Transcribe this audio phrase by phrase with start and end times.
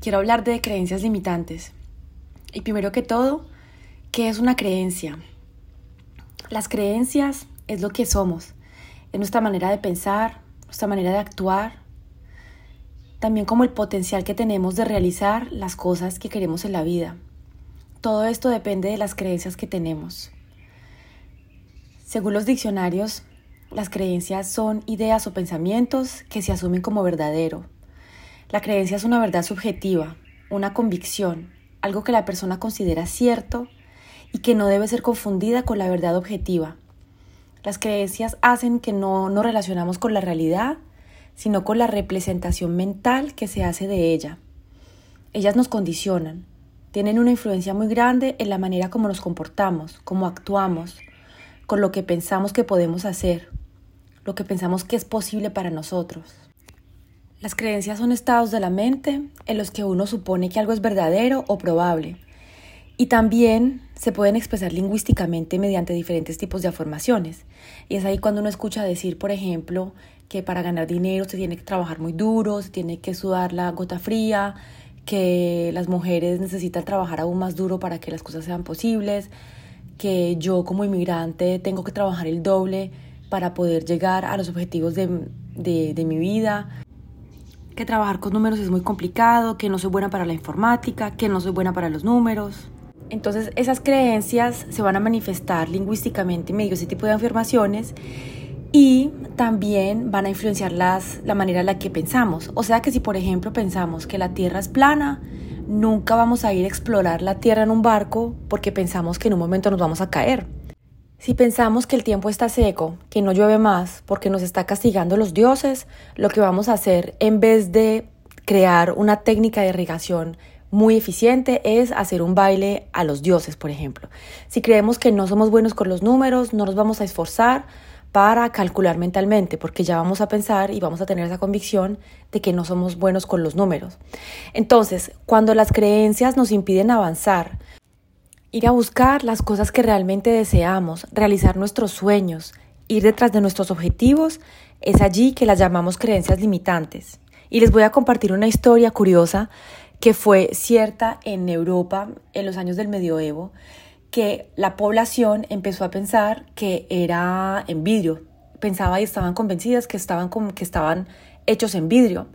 [0.00, 1.72] quiero hablar de creencias limitantes.
[2.52, 3.46] Y primero que todo,
[4.10, 5.18] ¿qué es una creencia?
[6.48, 8.54] Las creencias es lo que somos,
[9.12, 11.74] es nuestra manera de pensar, nuestra manera de actuar,
[13.20, 17.16] también como el potencial que tenemos de realizar las cosas que queremos en la vida.
[18.00, 20.30] Todo esto depende de las creencias que tenemos.
[22.04, 23.22] Según los diccionarios,
[23.70, 27.66] las creencias son ideas o pensamientos que se asumen como verdadero.
[28.50, 30.16] La creencia es una verdad subjetiva,
[30.50, 33.68] una convicción, algo que la persona considera cierto
[34.32, 36.76] y que no debe ser confundida con la verdad objetiva,
[37.62, 40.78] las creencias hacen que no nos relacionamos con la realidad,
[41.34, 44.38] sino con la representación mental que se hace de ella.
[45.34, 46.46] Ellas nos condicionan,
[46.90, 50.96] tienen una influencia muy grande en la manera como nos comportamos, cómo actuamos,
[51.66, 53.50] con lo que pensamos que podemos hacer,
[54.24, 56.49] lo que pensamos que es posible para nosotros.
[57.40, 60.82] Las creencias son estados de la mente en los que uno supone que algo es
[60.82, 62.18] verdadero o probable,
[62.98, 67.46] y también se pueden expresar lingüísticamente mediante diferentes tipos de afirmaciones.
[67.88, 69.94] Y es ahí cuando uno escucha decir, por ejemplo,
[70.28, 73.70] que para ganar dinero se tiene que trabajar muy duro, se tiene que sudar la
[73.70, 74.56] gota fría,
[75.06, 79.30] que las mujeres necesitan trabajar aún más duro para que las cosas sean posibles,
[79.96, 82.90] que yo como inmigrante tengo que trabajar el doble
[83.30, 85.08] para poder llegar a los objetivos de,
[85.56, 86.68] de mi vida,
[87.80, 91.30] que trabajar con números es muy complicado, que no soy buena para la informática, que
[91.30, 92.68] no soy buena para los números.
[93.08, 97.94] Entonces esas creencias se van a manifestar lingüísticamente en medio ese tipo de afirmaciones
[98.70, 102.50] y también van a influenciar las, la manera en la que pensamos.
[102.52, 105.22] O sea que si por ejemplo pensamos que la Tierra es plana,
[105.66, 109.32] nunca vamos a ir a explorar la Tierra en un barco porque pensamos que en
[109.32, 110.44] un momento nos vamos a caer.
[111.20, 115.18] Si pensamos que el tiempo está seco, que no llueve más porque nos está castigando
[115.18, 115.86] los dioses,
[116.16, 118.08] lo que vamos a hacer en vez de
[118.46, 120.38] crear una técnica de irrigación
[120.70, 124.08] muy eficiente es hacer un baile a los dioses, por ejemplo.
[124.48, 127.66] Si creemos que no somos buenos con los números, no nos vamos a esforzar
[128.12, 131.98] para calcular mentalmente, porque ya vamos a pensar y vamos a tener esa convicción
[132.32, 133.98] de que no somos buenos con los números.
[134.54, 137.58] Entonces, cuando las creencias nos impiden avanzar,
[138.52, 142.52] ir a buscar las cosas que realmente deseamos, realizar nuestros sueños,
[142.88, 144.40] ir detrás de nuestros objetivos,
[144.80, 147.20] es allí que las llamamos creencias limitantes.
[147.48, 149.50] Y les voy a compartir una historia curiosa
[150.00, 153.52] que fue cierta en Europa en los años del medioevo,
[154.10, 158.22] que la población empezó a pensar que era en vidrio.
[158.58, 161.06] Pensaba y estaban convencidas que estaban, como que estaban
[161.46, 162.26] hechos en vidrio.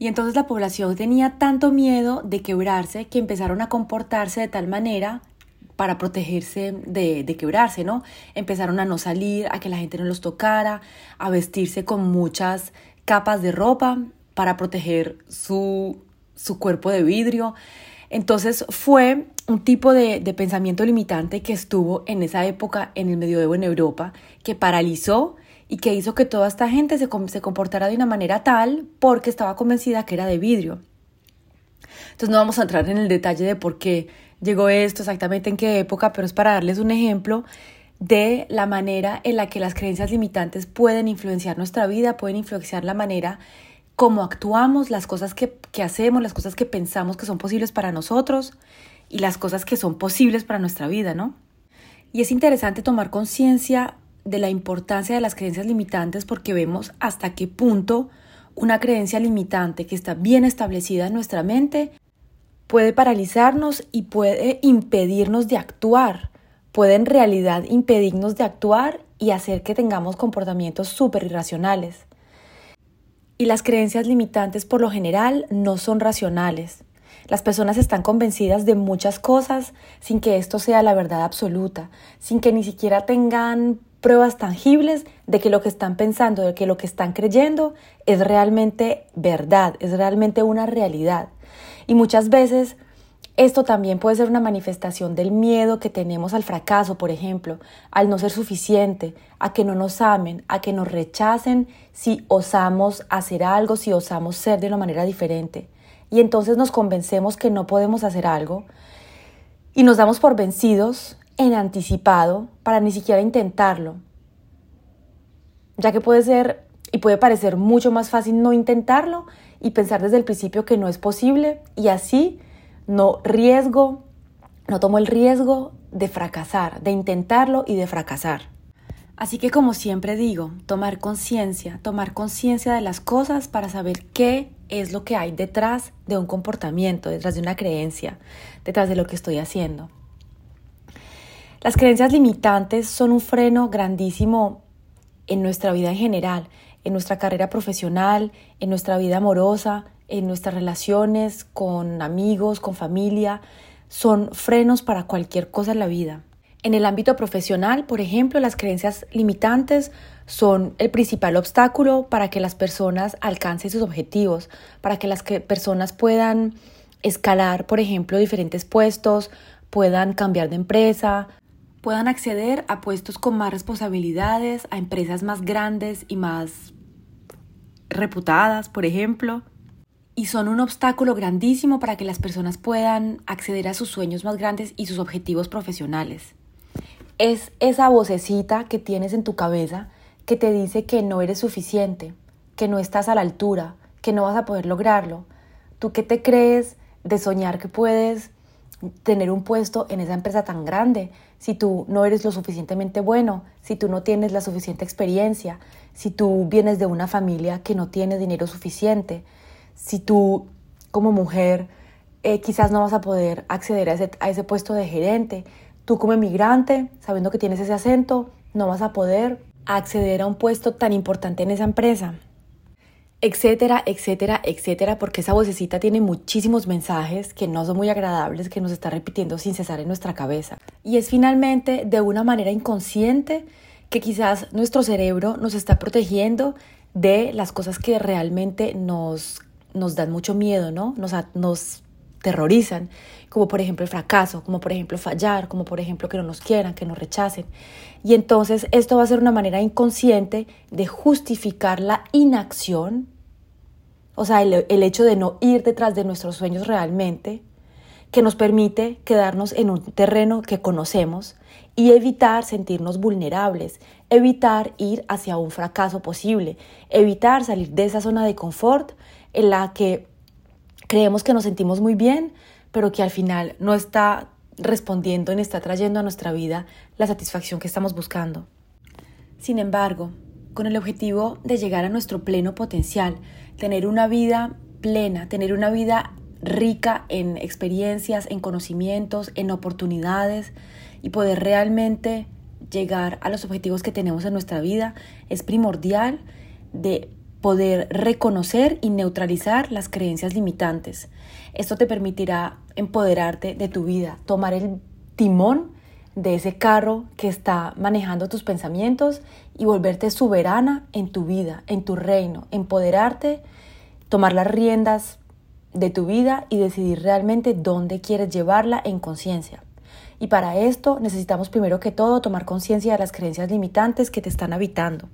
[0.00, 4.66] Y entonces la población tenía tanto miedo de quebrarse que empezaron a comportarse de tal
[4.66, 5.22] manera
[5.76, 8.02] para protegerse de, de, quebrarse, ¿no?
[8.34, 10.80] Empezaron a no salir, a que la gente no los tocara,
[11.18, 12.72] a vestirse con muchas
[13.04, 13.98] capas de ropa
[14.34, 16.02] para proteger su
[16.42, 17.54] su cuerpo de vidrio.
[18.08, 23.54] Entonces fue un tipo de, pensamiento limitante que estuvo en esa época en el medioevo
[23.54, 24.12] en Europa,
[24.42, 25.36] que paralizó
[25.70, 29.30] y que hizo que toda esta gente se, se comportara de una manera tal porque
[29.30, 30.80] estaba convencida que era de vidrio.
[32.10, 34.08] Entonces no vamos a entrar en el detalle de por qué
[34.42, 37.44] llegó esto, exactamente en qué época, pero es para darles un ejemplo
[38.00, 42.84] de la manera en la que las creencias limitantes pueden influenciar nuestra vida, pueden influenciar
[42.84, 43.38] la manera
[43.94, 45.52] cómo actuamos, las cosas que,
[45.82, 48.54] hacemos, las cosas que pensamos que son posibles para nosotros
[49.08, 51.34] y las cosas que son posibles para nuestra vida, ¿no?
[52.12, 53.94] Y es interesante tomar conciencia
[54.24, 58.08] de la importancia de las creencias limitantes porque vemos hasta qué punto
[58.54, 61.92] una creencia limitante que está bien establecida en nuestra mente
[62.66, 66.30] puede paralizarnos y puede impedirnos de actuar,
[66.70, 72.06] puede en realidad impedirnos de actuar y hacer que tengamos comportamientos súper irracionales.
[73.38, 76.84] Y las creencias limitantes por lo general no son racionales.
[77.26, 81.90] Las personas están convencidas de muchas cosas sin que esto sea la verdad absoluta,
[82.20, 86.66] sin que ni siquiera tengan pruebas tangibles de que lo que están pensando, de que
[86.66, 87.74] lo que están creyendo
[88.06, 91.28] es realmente verdad, es realmente una realidad.
[91.86, 92.76] Y muchas veces
[93.36, 97.58] esto también puede ser una manifestación del miedo que tenemos al fracaso, por ejemplo,
[97.90, 103.06] al no ser suficiente, a que no nos amen, a que nos rechacen si osamos
[103.08, 105.68] hacer algo, si osamos ser de una manera diferente.
[106.10, 108.64] Y entonces nos convencemos que no podemos hacer algo
[109.72, 113.94] y nos damos por vencidos en anticipado para ni siquiera intentarlo,
[115.78, 119.24] ya que puede ser y puede parecer mucho más fácil no intentarlo
[119.58, 122.38] y pensar desde el principio que no es posible y así
[122.86, 124.02] no riesgo,
[124.68, 128.42] no tomo el riesgo de fracasar, de intentarlo y de fracasar.
[129.16, 134.52] Así que como siempre digo, tomar conciencia, tomar conciencia de las cosas para saber qué
[134.68, 138.18] es lo que hay detrás de un comportamiento, detrás de una creencia,
[138.62, 139.88] detrás de lo que estoy haciendo.
[141.62, 144.62] Las creencias limitantes son un freno grandísimo
[145.26, 146.48] en nuestra vida en general,
[146.84, 153.42] en nuestra carrera profesional, en nuestra vida amorosa, en nuestras relaciones con amigos, con familia,
[153.88, 156.22] son frenos para cualquier cosa en la vida.
[156.62, 159.92] En el ámbito profesional, por ejemplo, las creencias limitantes
[160.24, 164.48] son el principal obstáculo para que las personas alcancen sus objetivos,
[164.80, 166.54] para que las personas puedan
[167.02, 169.30] escalar, por ejemplo, diferentes puestos,
[169.68, 171.28] puedan cambiar de empresa,
[171.80, 176.74] puedan acceder a puestos con más responsabilidades, a empresas más grandes y más
[177.88, 179.42] reputadas, por ejemplo
[180.20, 184.36] y son un obstáculo grandísimo para que las personas puedan acceder a sus sueños más
[184.36, 186.34] grandes y sus objetivos profesionales.
[187.16, 189.88] Es esa vocecita que tienes en tu cabeza
[190.26, 192.12] que te dice que no eres suficiente,
[192.54, 195.24] que no estás a la altura, que no vas a poder lograrlo.
[195.78, 198.30] ¿Tú qué te crees de soñar que puedes
[199.02, 203.42] tener un puesto en esa empresa tan grande si tú no eres lo suficientemente bueno,
[203.62, 205.58] si tú no tienes la suficiente experiencia,
[205.94, 209.22] si tú vienes de una familia que no tiene dinero suficiente,
[209.74, 210.46] si tú
[210.90, 211.68] como mujer
[212.22, 215.44] eh, quizás no vas a poder acceder a ese, a ese puesto de gerente,
[215.84, 220.34] tú como emigrante, sabiendo que tienes ese acento, no vas a poder acceder a un
[220.34, 222.14] puesto tan importante en esa empresa
[223.20, 228.60] etcétera, etcétera, etcétera, porque esa vocecita tiene muchísimos mensajes que no son muy agradables, que
[228.60, 230.58] nos está repitiendo sin cesar en nuestra cabeza.
[230.82, 233.44] Y es finalmente de una manera inconsciente
[233.90, 236.54] que quizás nuestro cerebro nos está protegiendo
[236.94, 239.40] de las cosas que realmente nos
[239.74, 240.94] nos dan mucho miedo, ¿no?
[240.96, 241.82] Nos, nos
[242.22, 242.90] terrorizan,
[243.30, 246.40] como por ejemplo el fracaso, como por ejemplo fallar, como por ejemplo que no nos
[246.40, 247.46] quieran, que nos rechacen.
[248.04, 253.06] Y entonces esto va a ser una manera inconsciente de justificar la inacción,
[254.16, 257.40] o sea, el, el hecho de no ir detrás de nuestros sueños realmente,
[258.10, 261.36] que nos permite quedarnos en un terreno que conocemos
[261.76, 263.80] y evitar sentirnos vulnerables,
[264.10, 266.56] evitar ir hacia un fracaso posible,
[266.88, 268.92] evitar salir de esa zona de confort
[269.32, 270.08] en la que
[270.88, 272.32] creemos que nos sentimos muy bien,
[272.72, 274.28] pero que al final no está
[274.58, 276.66] respondiendo ni está trayendo a nuestra vida
[276.98, 278.46] la satisfacción que estamos buscando.
[279.38, 280.10] Sin embargo,
[280.54, 283.16] con el objetivo de llegar a nuestro pleno potencial,
[283.56, 286.12] tener una vida plena, tener una vida
[286.42, 290.52] rica en experiencias, en conocimientos, en oportunidades
[291.02, 292.26] y poder realmente
[292.70, 294.94] llegar a los objetivos que tenemos en nuestra vida,
[295.28, 296.20] es primordial
[296.72, 297.08] de
[297.40, 301.08] poder reconocer y neutralizar las creencias limitantes.
[301.54, 304.80] Esto te permitirá empoderarte de tu vida, tomar el
[305.16, 305.72] timón
[306.14, 309.22] de ese carro que está manejando tus pensamientos
[309.56, 313.42] y volverte soberana en tu vida, en tu reino, empoderarte,
[314.08, 315.18] tomar las riendas
[315.72, 319.62] de tu vida y decidir realmente dónde quieres llevarla en conciencia.
[320.18, 324.28] Y para esto necesitamos primero que todo tomar conciencia de las creencias limitantes que te
[324.28, 325.08] están habitando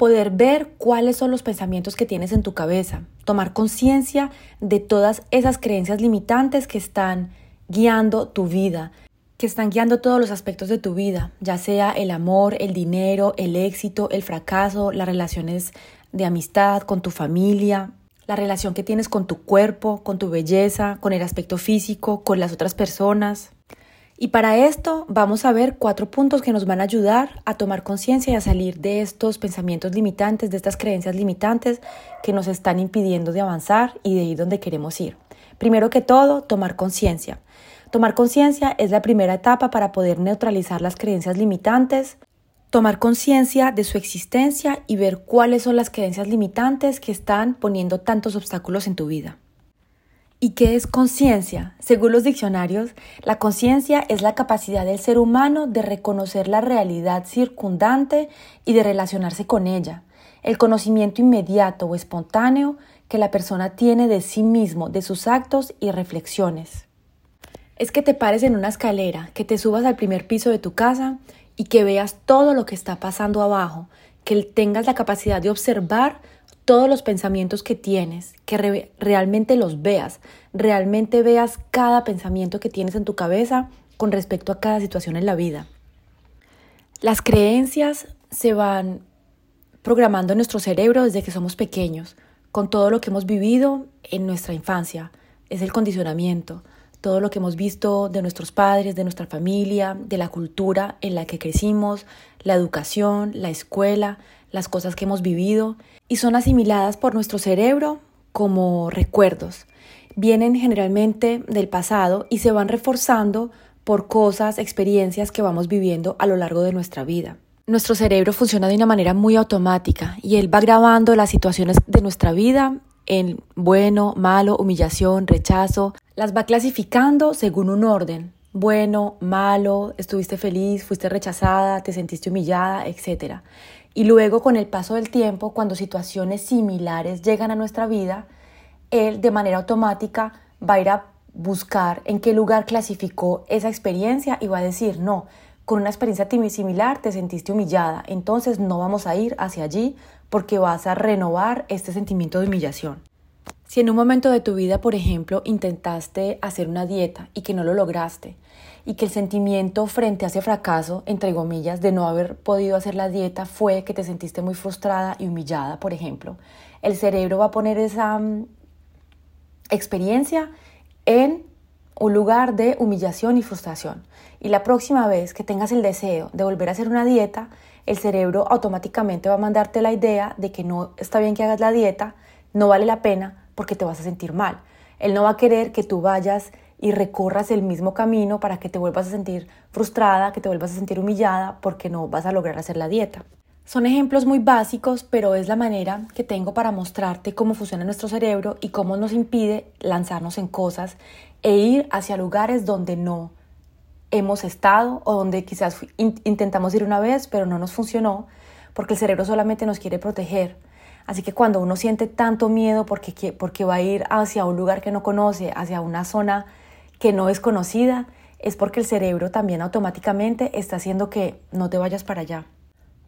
[0.00, 5.20] poder ver cuáles son los pensamientos que tienes en tu cabeza, tomar conciencia de todas
[5.30, 7.32] esas creencias limitantes que están
[7.68, 8.92] guiando tu vida,
[9.36, 13.34] que están guiando todos los aspectos de tu vida, ya sea el amor, el dinero,
[13.36, 15.72] el éxito, el fracaso, las relaciones
[16.12, 17.90] de amistad con tu familia,
[18.26, 22.40] la relación que tienes con tu cuerpo, con tu belleza, con el aspecto físico, con
[22.40, 23.50] las otras personas.
[24.22, 27.82] Y para esto vamos a ver cuatro puntos que nos van a ayudar a tomar
[27.82, 31.80] conciencia y a salir de estos pensamientos limitantes, de estas creencias limitantes
[32.22, 35.16] que nos están impidiendo de avanzar y de ir donde queremos ir.
[35.56, 37.40] Primero que todo, tomar conciencia.
[37.90, 42.18] Tomar conciencia es la primera etapa para poder neutralizar las creencias limitantes,
[42.68, 48.00] tomar conciencia de su existencia y ver cuáles son las creencias limitantes que están poniendo
[48.00, 49.38] tantos obstáculos en tu vida.
[50.42, 51.74] ¿Y qué es conciencia?
[51.80, 52.92] Según los diccionarios,
[53.24, 58.30] la conciencia es la capacidad del ser humano de reconocer la realidad circundante
[58.64, 60.02] y de relacionarse con ella.
[60.42, 62.78] El conocimiento inmediato o espontáneo
[63.08, 66.86] que la persona tiene de sí mismo, de sus actos y reflexiones.
[67.76, 70.72] Es que te pares en una escalera, que te subas al primer piso de tu
[70.72, 71.18] casa
[71.54, 73.88] y que veas todo lo que está pasando abajo,
[74.24, 76.22] que tengas la capacidad de observar
[76.70, 80.20] todos los pensamientos que tienes, que realmente los veas,
[80.52, 85.26] realmente veas cada pensamiento que tienes en tu cabeza con respecto a cada situación en
[85.26, 85.66] la vida.
[87.00, 89.00] Las creencias se van
[89.82, 92.14] programando en nuestro cerebro desde que somos pequeños,
[92.52, 95.10] con todo lo que hemos vivido en nuestra infancia.
[95.48, 96.62] Es el condicionamiento,
[97.00, 101.14] todo lo que hemos visto de nuestros padres, de nuestra familia, de la cultura en
[101.14, 102.06] la que crecimos,
[102.42, 104.18] la educación, la escuela,
[104.52, 105.76] las cosas que hemos vivido
[106.08, 108.00] y son asimiladas por nuestro cerebro
[108.32, 109.66] como recuerdos.
[110.16, 113.50] Vienen generalmente del pasado y se van reforzando
[113.84, 117.36] por cosas, experiencias que vamos viviendo a lo largo de nuestra vida.
[117.66, 122.02] Nuestro cerebro funciona de una manera muy automática y él va grabando las situaciones de
[122.02, 122.76] nuestra vida
[123.06, 128.34] en bueno, malo, humillación, rechazo, las va clasificando según un orden.
[128.52, 133.36] Bueno, malo, estuviste feliz, fuiste rechazada, te sentiste humillada, etc.
[133.94, 138.26] Y luego con el paso del tiempo, cuando situaciones similares llegan a nuestra vida,
[138.90, 144.36] él de manera automática va a ir a buscar en qué lugar clasificó esa experiencia
[144.42, 145.24] y va a decir, no,
[145.64, 149.96] con una experiencia similar te sentiste humillada, entonces no vamos a ir hacia allí
[150.28, 153.09] porque vas a renovar este sentimiento de humillación.
[153.70, 157.54] Si en un momento de tu vida, por ejemplo, intentaste hacer una dieta y que
[157.54, 158.36] no lo lograste,
[158.84, 162.96] y que el sentimiento frente a ese fracaso, entre comillas, de no haber podido hacer
[162.96, 166.36] la dieta fue que te sentiste muy frustrada y humillada, por ejemplo,
[166.82, 168.46] el cerebro va a poner esa mm,
[169.70, 170.50] experiencia
[171.06, 171.46] en
[171.94, 174.02] un lugar de humillación y frustración.
[174.40, 177.50] Y la próxima vez que tengas el deseo de volver a hacer una dieta,
[177.86, 181.60] el cerebro automáticamente va a mandarte la idea de que no está bien que hagas
[181.60, 182.16] la dieta,
[182.52, 184.60] no vale la pena, porque te vas a sentir mal.
[184.98, 188.70] Él no va a querer que tú vayas y recorras el mismo camino para que
[188.70, 192.32] te vuelvas a sentir frustrada, que te vuelvas a sentir humillada porque no vas a
[192.32, 193.22] lograr hacer la dieta.
[193.66, 198.08] Son ejemplos muy básicos, pero es la manera que tengo para mostrarte cómo funciona nuestro
[198.08, 200.96] cerebro y cómo nos impide lanzarnos en cosas
[201.42, 203.30] e ir hacia lugares donde no
[204.10, 208.26] hemos estado o donde quizás intentamos ir una vez, pero no nos funcionó,
[208.72, 210.56] porque el cerebro solamente nos quiere proteger
[211.10, 214.80] Así que cuando uno siente tanto miedo porque, porque va a ir hacia un lugar
[214.80, 216.46] que no conoce, hacia una zona
[217.00, 218.06] que no es conocida,
[218.38, 222.46] es porque el cerebro también automáticamente está haciendo que no te vayas para allá.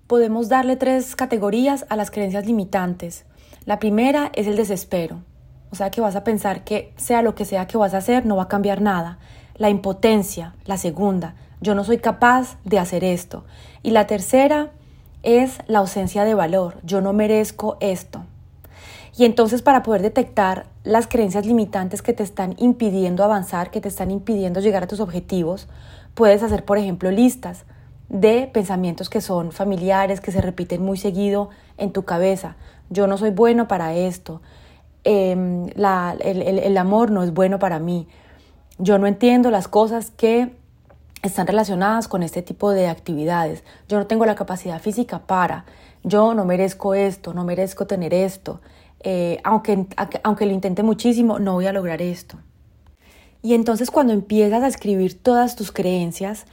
[0.08, 3.24] Podemos darle tres categorías a las creencias limitantes.
[3.66, 5.22] La primera es el desespero,
[5.70, 8.26] o sea que vas a pensar que sea lo que sea que vas a hacer,
[8.26, 9.20] no va a cambiar nada.
[9.54, 13.44] La impotencia, la segunda, yo no soy capaz de hacer esto.
[13.84, 14.72] Y la tercera
[15.22, 16.78] es la ausencia de valor.
[16.84, 18.24] Yo no merezco esto.
[19.16, 23.88] Y entonces para poder detectar las creencias limitantes que te están impidiendo avanzar, que te
[23.88, 25.68] están impidiendo llegar a tus objetivos,
[26.14, 27.64] puedes hacer, por ejemplo, listas
[28.08, 32.56] de pensamientos que son familiares, que se repiten muy seguido en tu cabeza.
[32.90, 34.40] Yo no soy bueno para esto.
[35.04, 38.06] Em, el amor no es bueno para mí.
[38.78, 40.54] Yo no entiendo las cosas que
[41.22, 43.64] están relacionadas con este tipo de actividades.
[43.88, 45.64] Yo no tengo la capacidad física para,
[46.02, 48.60] yo no merezco esto, no merezco tener esto,
[49.00, 49.86] eh, aunque,
[50.22, 52.38] aunque lo intente muchísimo, no voy a lograr esto.
[53.40, 56.46] Y entonces cuando empiezas a escribir todas tus creencias,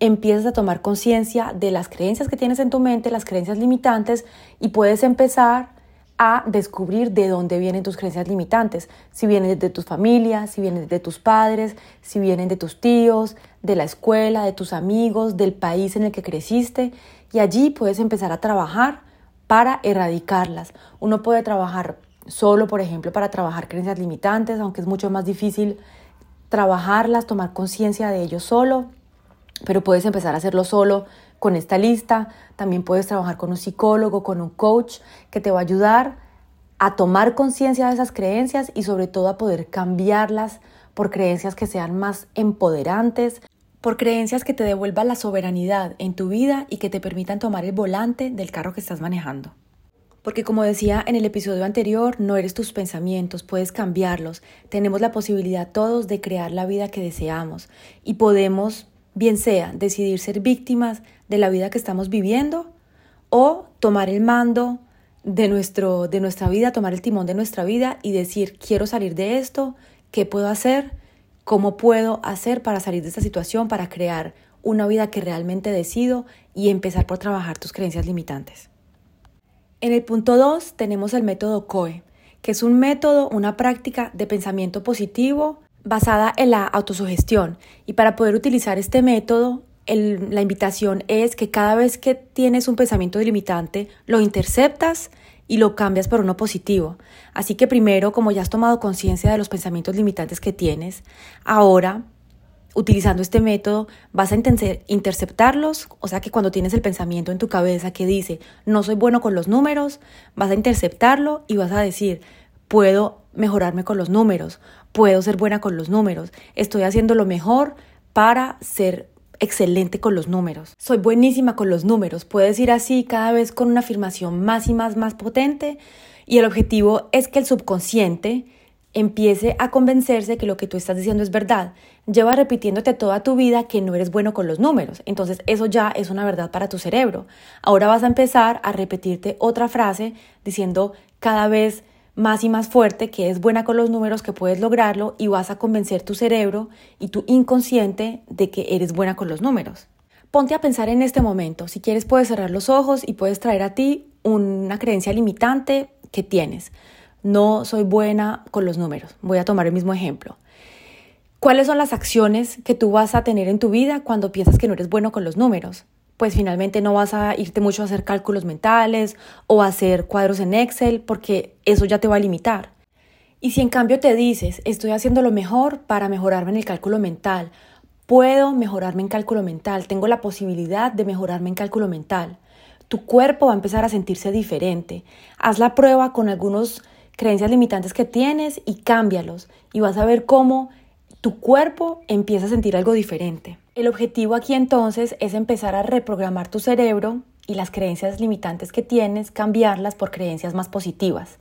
[0.00, 4.24] empiezas a tomar conciencia de las creencias que tienes en tu mente, las creencias limitantes,
[4.60, 5.70] y puedes empezar
[6.18, 10.88] a descubrir de dónde vienen tus creencias limitantes, si vienen de tus familias, si vienen
[10.88, 15.52] de tus padres, si vienen de tus tíos, de la escuela, de tus amigos, del
[15.52, 16.92] país en el que creciste,
[17.32, 19.00] y allí puedes empezar a trabajar
[19.46, 20.72] para erradicarlas.
[21.00, 25.78] Uno puede trabajar solo, por ejemplo, para trabajar creencias limitantes, aunque es mucho más difícil
[26.48, 28.86] trabajarlas, tomar conciencia de ello solo,
[29.64, 31.06] pero puedes empezar a hacerlo solo
[31.38, 32.28] con esta lista.
[32.56, 34.98] También puedes trabajar con un psicólogo, con un coach
[35.30, 36.16] que te va a ayudar
[36.78, 40.60] a tomar conciencia de esas creencias y sobre todo a poder cambiarlas
[40.98, 43.40] por creencias que sean más empoderantes,
[43.80, 47.64] por creencias que te devuelvan la soberanidad en tu vida y que te permitan tomar
[47.64, 49.54] el volante del carro que estás manejando.
[50.22, 54.42] Porque como decía en el episodio anterior, no eres tus pensamientos, puedes cambiarlos.
[54.70, 57.68] Tenemos la posibilidad todos de crear la vida que deseamos
[58.02, 62.72] y podemos bien sea decidir ser víctimas de la vida que estamos viviendo
[63.30, 64.80] o tomar el mando
[65.22, 69.14] de, nuestro, de nuestra vida, tomar el timón de nuestra vida y decir, quiero salir
[69.14, 69.76] de esto,
[70.10, 70.92] qué puedo hacer,
[71.44, 76.26] cómo puedo hacer para salir de esta situación, para crear una vida que realmente decido
[76.54, 78.70] y empezar por trabajar tus creencias limitantes.
[79.80, 82.02] En el punto 2 tenemos el método COE,
[82.42, 87.58] que es un método, una práctica de pensamiento positivo basada en la autosugestión.
[87.86, 92.76] Y para poder utilizar este método, la invitación es que cada vez que tienes un
[92.76, 95.10] pensamiento limitante, lo interceptas
[95.48, 96.98] y lo cambias por uno positivo.
[97.34, 101.02] Así que primero, como ya has tomado conciencia de los pensamientos limitantes que tienes,
[101.44, 102.04] ahora,
[102.74, 104.36] utilizando este método, vas a
[104.86, 108.94] interceptarlos, o sea que cuando tienes el pensamiento en tu cabeza que dice, no soy
[108.94, 109.98] bueno con los números,
[110.36, 112.20] vas a interceptarlo y vas a decir,
[112.68, 114.60] puedo mejorarme con los números,
[114.92, 117.74] puedo ser buena con los números, estoy haciendo lo mejor
[118.12, 119.08] para ser
[119.40, 120.74] excelente con los números.
[120.78, 122.24] Soy buenísima con los números.
[122.24, 125.78] Puedes ir así cada vez con una afirmación más y más, más potente.
[126.26, 128.46] Y el objetivo es que el subconsciente
[128.94, 131.74] empiece a convencerse que lo que tú estás diciendo es verdad.
[132.06, 135.02] Lleva repitiéndote toda tu vida que no eres bueno con los números.
[135.04, 137.26] Entonces eso ya es una verdad para tu cerebro.
[137.62, 140.14] Ahora vas a empezar a repetirte otra frase
[140.44, 141.84] diciendo cada vez
[142.18, 145.50] más y más fuerte, que es buena con los números, que puedes lograrlo y vas
[145.50, 149.86] a convencer tu cerebro y tu inconsciente de que eres buena con los números.
[150.32, 151.68] Ponte a pensar en este momento.
[151.68, 156.24] Si quieres puedes cerrar los ojos y puedes traer a ti una creencia limitante que
[156.24, 156.72] tienes.
[157.22, 159.14] No soy buena con los números.
[159.22, 160.36] Voy a tomar el mismo ejemplo.
[161.38, 164.66] ¿Cuáles son las acciones que tú vas a tener en tu vida cuando piensas que
[164.66, 165.84] no eres bueno con los números?
[166.18, 170.40] Pues finalmente no vas a irte mucho a hacer cálculos mentales o a hacer cuadros
[170.40, 172.72] en Excel porque eso ya te va a limitar.
[173.40, 176.98] Y si en cambio te dices, estoy haciendo lo mejor para mejorarme en el cálculo
[176.98, 177.52] mental,
[178.06, 182.36] puedo mejorarme en cálculo mental, tengo la posibilidad de mejorarme en cálculo mental,
[182.88, 185.04] tu cuerpo va a empezar a sentirse diferente.
[185.38, 186.82] Haz la prueba con algunos
[187.16, 190.70] creencias limitantes que tienes y cámbialos y vas a ver cómo
[191.20, 193.58] tu cuerpo empieza a sentir algo diferente.
[193.78, 198.82] El objetivo aquí entonces es empezar a reprogramar tu cerebro y las creencias limitantes que
[198.82, 201.38] tienes, cambiarlas por creencias más positivas.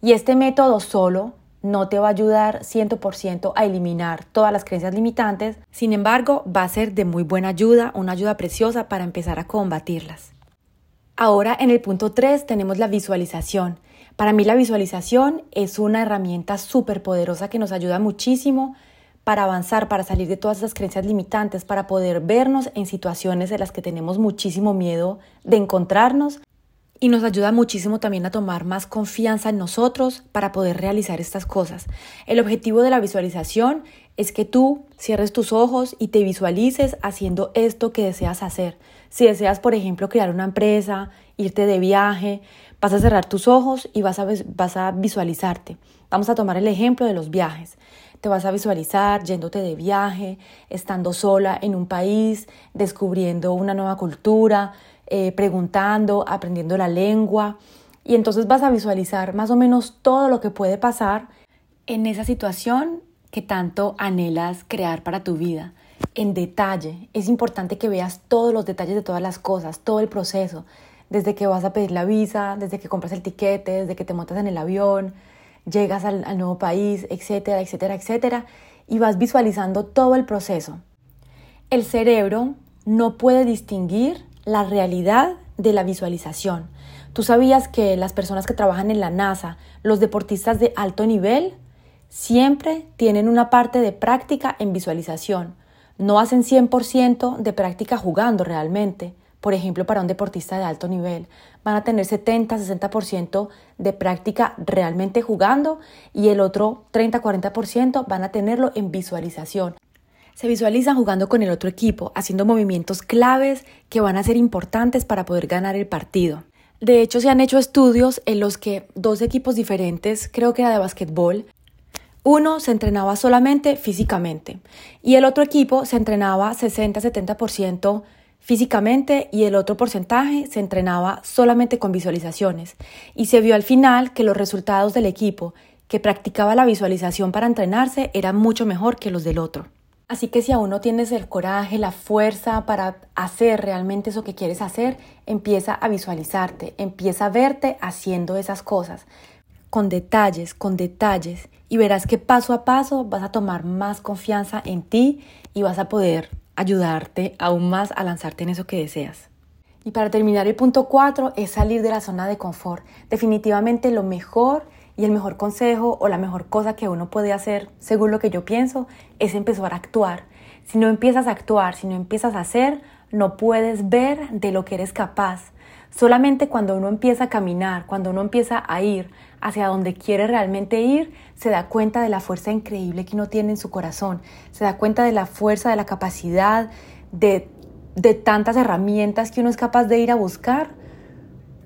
[0.00, 4.94] Y este método solo no te va a ayudar 100% a eliminar todas las creencias
[4.94, 9.40] limitantes, sin embargo va a ser de muy buena ayuda, una ayuda preciosa para empezar
[9.40, 10.30] a combatirlas.
[11.16, 13.80] Ahora en el punto 3 tenemos la visualización.
[14.14, 18.76] Para mí la visualización es una herramienta súper poderosa que nos ayuda muchísimo
[19.30, 23.60] para avanzar, para salir de todas esas creencias limitantes, para poder vernos en situaciones en
[23.60, 26.40] las que tenemos muchísimo miedo de encontrarnos
[26.98, 31.46] y nos ayuda muchísimo también a tomar más confianza en nosotros para poder realizar estas
[31.46, 31.86] cosas.
[32.26, 33.84] El objetivo de la visualización
[34.16, 38.78] es que tú cierres tus ojos y te visualices haciendo esto que deseas hacer.
[39.10, 42.42] Si deseas, por ejemplo, crear una empresa, irte de viaje,
[42.80, 45.76] vas a cerrar tus ojos y vas a, vas a visualizarte.
[46.10, 47.78] Vamos a tomar el ejemplo de los viajes.
[48.20, 53.96] Te vas a visualizar yéndote de viaje, estando sola en un país, descubriendo una nueva
[53.96, 54.72] cultura,
[55.06, 57.56] eh, preguntando, aprendiendo la lengua.
[58.04, 61.28] Y entonces vas a visualizar más o menos todo lo que puede pasar
[61.86, 65.72] en esa situación que tanto anhelas crear para tu vida.
[66.14, 70.08] En detalle, es importante que veas todos los detalles de todas las cosas, todo el
[70.08, 70.66] proceso,
[71.08, 74.12] desde que vas a pedir la visa, desde que compras el tiquete, desde que te
[74.12, 75.14] montas en el avión,
[75.70, 78.46] llegas al, nuevo país, etcétera, etcétera, etcétera,
[78.86, 80.80] y vas visualizando todo el proceso.
[81.70, 86.68] El cerebro no puede distinguir la realidad de la visualización.
[87.12, 91.54] ¿Tú sabías que las personas que trabajan en la NASA, los deportistas de alto nivel,
[92.08, 95.54] siempre tienen una parte de práctica en visualización?
[95.98, 101.26] No hacen 100% de práctica jugando realmente por ejemplo, para un deportista de alto nivel,
[101.64, 103.48] van a tener 70-60%
[103.78, 105.80] de práctica realmente jugando
[106.12, 109.76] y el otro 30-40% van a tenerlo en visualización.
[110.34, 115.04] Se visualizan jugando con el otro equipo, haciendo movimientos claves que van a ser importantes
[115.04, 116.44] para poder ganar el partido.
[116.80, 120.70] De hecho, se han hecho estudios en los que dos equipos diferentes, creo que era
[120.70, 121.44] de básquetbol,
[122.22, 124.58] uno se entrenaba solamente físicamente
[125.02, 128.02] y el otro equipo se entrenaba 60-70%
[128.40, 132.76] físicamente y el otro porcentaje se entrenaba solamente con visualizaciones.
[133.14, 135.54] Y se vio al final que los resultados del equipo
[135.86, 139.66] que practicaba la visualización para entrenarse eran mucho mejor que los del otro.
[140.08, 144.34] Así que si aún no tienes el coraje, la fuerza para hacer realmente eso que
[144.34, 149.06] quieres hacer, empieza a visualizarte, empieza a verte haciendo esas cosas,
[149.68, 154.60] con detalles, con detalles, y verás que paso a paso vas a tomar más confianza
[154.64, 155.24] en ti
[155.54, 156.28] y vas a poder
[156.60, 159.30] ayudarte aún más a lanzarte en eso que deseas.
[159.82, 162.84] Y para terminar, el punto 4 es salir de la zona de confort.
[163.08, 167.70] Definitivamente lo mejor y el mejor consejo o la mejor cosa que uno puede hacer,
[167.78, 168.86] según lo que yo pienso,
[169.18, 170.24] es empezar a actuar.
[170.64, 174.66] Si no empiezas a actuar, si no empiezas a hacer, no puedes ver de lo
[174.66, 175.52] que eres capaz.
[175.90, 179.10] Solamente cuando uno empieza a caminar, cuando uno empieza a ir
[179.40, 183.50] hacia donde quiere realmente ir, se da cuenta de la fuerza increíble que uno tiene
[183.50, 184.20] en su corazón,
[184.52, 186.70] se da cuenta de la fuerza, de la capacidad,
[187.12, 187.48] de,
[187.96, 190.70] de tantas herramientas que uno es capaz de ir a buscar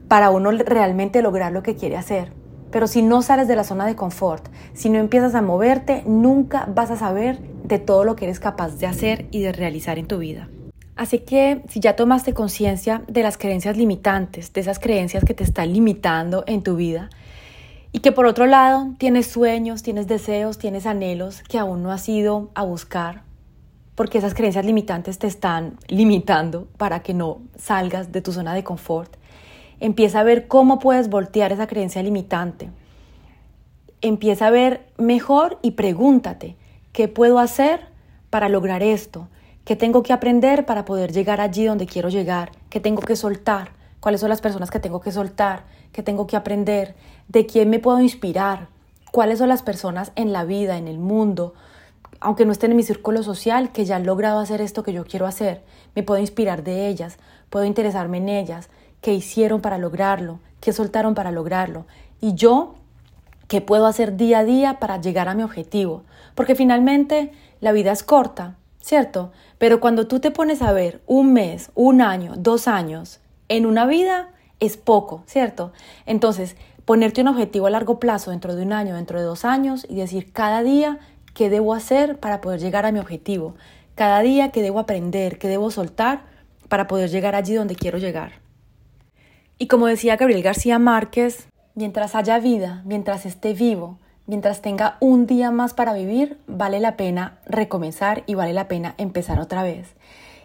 [0.09, 2.33] para uno realmente lograr lo que quiere hacer.
[2.71, 6.69] Pero si no sales de la zona de confort, si no empiezas a moverte, nunca
[6.75, 10.07] vas a saber de todo lo que eres capaz de hacer y de realizar en
[10.07, 10.49] tu vida.
[10.97, 15.43] Así que si ya tomaste conciencia de las creencias limitantes, de esas creencias que te
[15.43, 17.11] están limitando en tu vida,
[17.95, 22.09] y que por otro lado tienes sueños, tienes deseos, tienes anhelos que aún no has
[22.09, 23.23] ido a buscar,
[23.95, 28.65] porque esas creencias limitantes te están limitando para que no salgas de tu zona de
[28.65, 29.15] confort,
[29.79, 32.69] empieza a ver cómo puedes voltear esa creencia limitante.
[34.01, 36.57] Empieza a ver mejor y pregúntate,
[36.91, 37.79] ¿qué puedo hacer
[38.29, 39.29] para lograr esto?
[39.65, 42.51] ¿Qué tengo que aprender para poder llegar allí donde quiero llegar?
[42.71, 43.84] ¿Qué tengo que soltar?
[44.05, 45.63] ¿Cuáles son las personas que tengo que soltar?
[45.91, 46.95] ¿Qué tengo que aprender?
[47.29, 48.69] ¿De quién me puedo inspirar?
[49.11, 51.55] ¿Cuáles son las personas en la vida, en el mundo,
[52.21, 55.07] aunque no estén en mi círculo social, que ya han logrado hacer esto que yo
[55.07, 55.63] quiero hacer?
[55.95, 57.17] Me puedo inspirar de ellas,
[57.49, 58.69] puedo interesarme en ellas,
[59.01, 61.87] qué hicieron para lograrlo, qué soltaron para lograrlo.
[62.21, 62.75] Y yo,
[63.49, 66.03] ¿qué puedo hacer día a día para llegar a mi objetivo?
[66.35, 69.33] Porque finalmente la vida es corta ¿cierto?
[69.57, 73.87] Pero cuando tú te pones a ver un mes, un año, dos años en una
[73.87, 74.31] vida,
[74.61, 75.73] es poco, ¿cierto?
[76.07, 79.87] Entonces, ponerte un objetivo a largo plazo dentro de un año, dentro de dos años
[79.89, 80.99] y decir cada día
[81.35, 83.55] qué debo hacer para poder llegar a mi objetivo,
[83.95, 86.23] cada día qué debo aprender, qué debo soltar
[86.69, 88.33] para poder llegar allí donde quiero llegar.
[89.59, 95.27] Y como decía Gabriel García Márquez, mientras haya vida, mientras esté vivo, mientras tenga un
[95.27, 99.95] día más para vivir, vale la pena recomenzar y vale la pena empezar otra vez.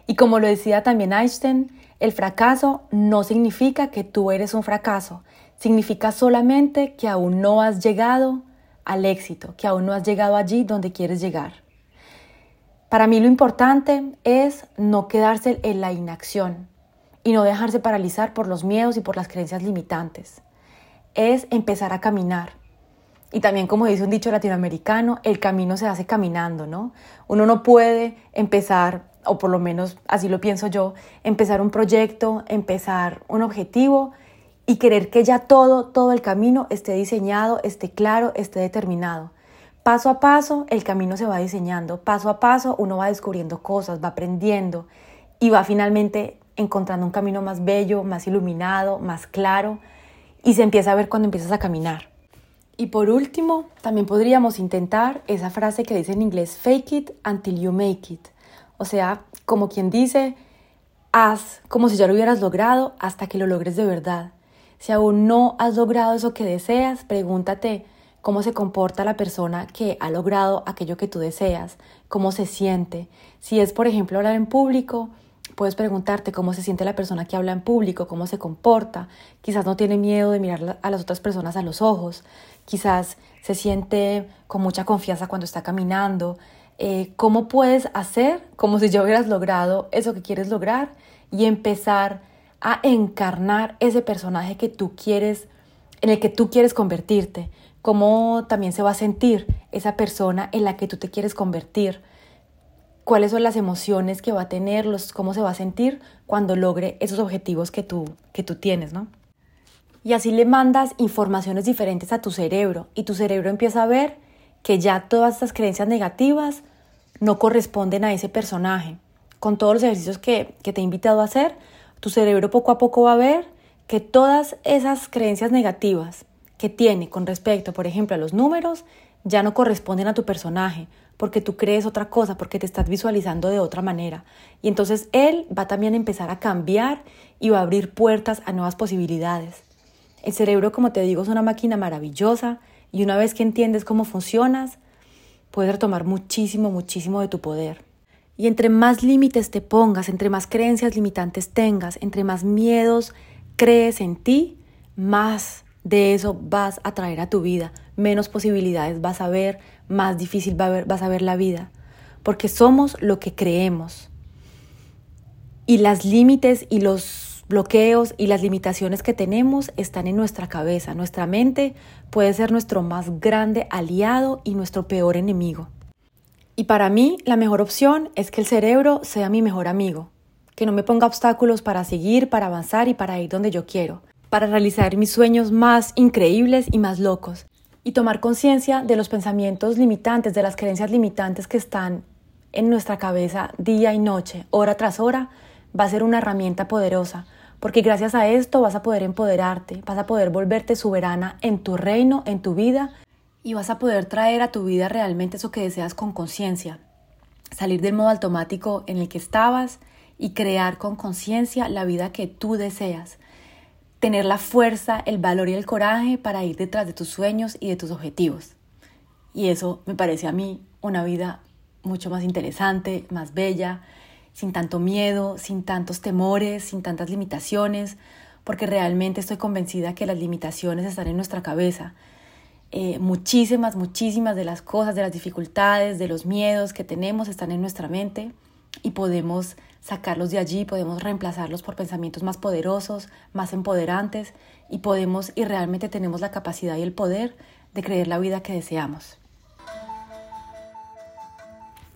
[0.05, 5.23] Y como lo decía también Einstein, el fracaso no significa que tú eres un fracaso,
[5.57, 8.43] significa solamente que aún no has llegado
[8.85, 11.53] al éxito, que aún no has llegado allí donde quieres llegar.
[12.89, 16.67] Para mí lo importante es no quedarse en la inacción
[17.23, 20.41] y no dejarse paralizar por los miedos y por las creencias limitantes.
[21.13, 22.53] Es empezar a caminar,
[23.31, 26.93] y también, como dice un dicho latinoamericano, el camino se hace caminando, ¿no?
[27.27, 32.43] Uno no puede empezar, o por lo menos así lo pienso yo, empezar un proyecto,
[32.47, 34.12] empezar un objetivo
[34.65, 39.32] y querer que ya todo, todo el camino esté diseñado, esté claro, esté determinado.
[39.84, 44.03] Paso a paso el camino se va diseñando, paso a paso uno va descubriendo cosas,
[44.03, 44.88] va aprendiendo
[45.39, 49.79] y va finalmente encontrando un camino más bello, más iluminado, más claro
[50.43, 52.10] y se empieza a ver cuando empiezas a caminar.
[52.77, 57.60] Y por último, también podríamos intentar esa frase que dice en inglés, fake it until
[57.60, 58.27] you make it.
[58.80, 60.36] O sea, como quien dice,
[61.12, 64.32] haz como si ya lo hubieras logrado hasta que lo logres de verdad.
[64.80, 67.86] Si aún no has logrado eso que deseas, pregúntate
[68.22, 73.08] cómo se comporta la persona que ha logrado aquello que tú deseas, cómo se siente.
[73.39, 75.10] Si es, por ejemplo, hablar en público,
[75.56, 79.10] puedes preguntarte cómo se siente la persona que habla en público, cómo se comporta.
[79.42, 82.24] Quizás no tiene miedo de mirar a las otras personas a los ojos
[82.70, 86.38] quizás se siente con mucha confianza cuando está caminando.
[86.80, 90.94] Eh, ¿Cómo puedes hacer como si ya hubieras logrado eso que quieres lograr
[91.30, 92.22] y empezar
[92.62, 95.48] a encarnar ese personaje que tú quieres,
[96.02, 97.50] en el que tú quieres convertirte?
[97.82, 102.02] ¿Cómo también se va a sentir esa persona en la que tú te quieres convertir?
[103.10, 106.96] cuáles son las emociones que va a tener, cómo se va a sentir cuando logre
[107.00, 109.08] esos objetivos que tú, que tú tienes, ¿no?
[110.04, 114.18] Y así le mandas informaciones diferentes a tu cerebro y tu cerebro empieza a ver
[114.63, 116.63] que ya todas estas creencias negativas
[117.19, 118.98] no corresponden a ese personaje.
[119.39, 121.56] Con todos los ejercicios que, que te he invitado a hacer,
[122.00, 123.45] tu cerebro poco a poco va a ver
[123.88, 126.26] que todas esas creencias negativas
[126.58, 128.86] que tiene con respecto, por ejemplo, a los números,
[129.24, 133.50] ya no corresponden a tu personaje, porque tú crees otra cosa, porque te estás visualizando
[133.50, 134.24] de otra manera.
[134.62, 137.02] Y entonces él va también a empezar a cambiar
[137.39, 139.63] y va a abrir puertas a nuevas posibilidades.
[140.24, 142.60] El cerebro, como te digo, es una máquina maravillosa
[142.91, 144.80] y una vez que entiendes cómo funcionas,
[145.52, 147.84] puedes retomar muchísimo, muchísimo de tu poder.
[148.38, 153.13] Y entre más límites te pongas, entre más creencias limitantes tengas, entre más miedos
[153.58, 154.58] crees en ti,
[154.95, 160.17] más de eso vas a traer a tu vida, menos posibilidades vas a ver, más
[160.17, 161.71] difícil vas a ver la vida,
[162.23, 164.10] porque somos lo que creemos.
[165.65, 170.93] Y las límites y los bloqueos y las limitaciones que tenemos están en nuestra cabeza.
[170.93, 171.73] Nuestra mente
[172.12, 175.67] puede ser nuestro más grande aliado y nuestro peor enemigo.
[176.55, 180.12] Y para mí la mejor opción es que el cerebro sea mi mejor amigo,
[180.55, 184.03] que no me ponga obstáculos para seguir, para avanzar y para ir donde yo quiero,
[184.29, 187.47] para realizar mis sueños más increíbles y más locos,
[187.83, 192.03] y tomar conciencia de los pensamientos limitantes, de las creencias limitantes que están
[192.51, 195.29] en nuestra cabeza día y noche, hora tras hora,
[195.77, 197.25] va a ser una herramienta poderosa
[197.60, 201.78] porque gracias a esto vas a poder empoderarte, vas a poder volverte soberana en tu
[201.78, 202.93] reino, en tu vida,
[203.43, 206.80] y vas a poder traer a tu vida realmente eso que deseas con conciencia.
[207.52, 209.80] Salir del modo automático en el que estabas
[210.17, 213.17] y crear con conciencia la vida que tú deseas.
[214.00, 217.69] Tener la fuerza, el valor y el coraje para ir detrás de tus sueños y
[217.69, 218.54] de tus objetivos.
[219.34, 221.39] Y eso me parece a mí una vida
[221.84, 223.82] mucho más interesante, más bella,
[224.34, 227.98] sin tanto miedo, sin tantos temores, sin tantas limitaciones,
[228.44, 231.94] porque realmente estoy convencida que las limitaciones están en nuestra cabeza.
[232.72, 237.52] Eh, muchísimas, muchísimas de las cosas, de las dificultades, de los miedos que tenemos están
[237.52, 238.32] en nuestra mente
[238.84, 244.34] y podemos sacarlos de allí, podemos reemplazarlos por pensamientos más poderosos, más empoderantes
[244.70, 247.36] y podemos y realmente tenemos la capacidad y el poder
[247.74, 249.18] de creer la vida que deseamos.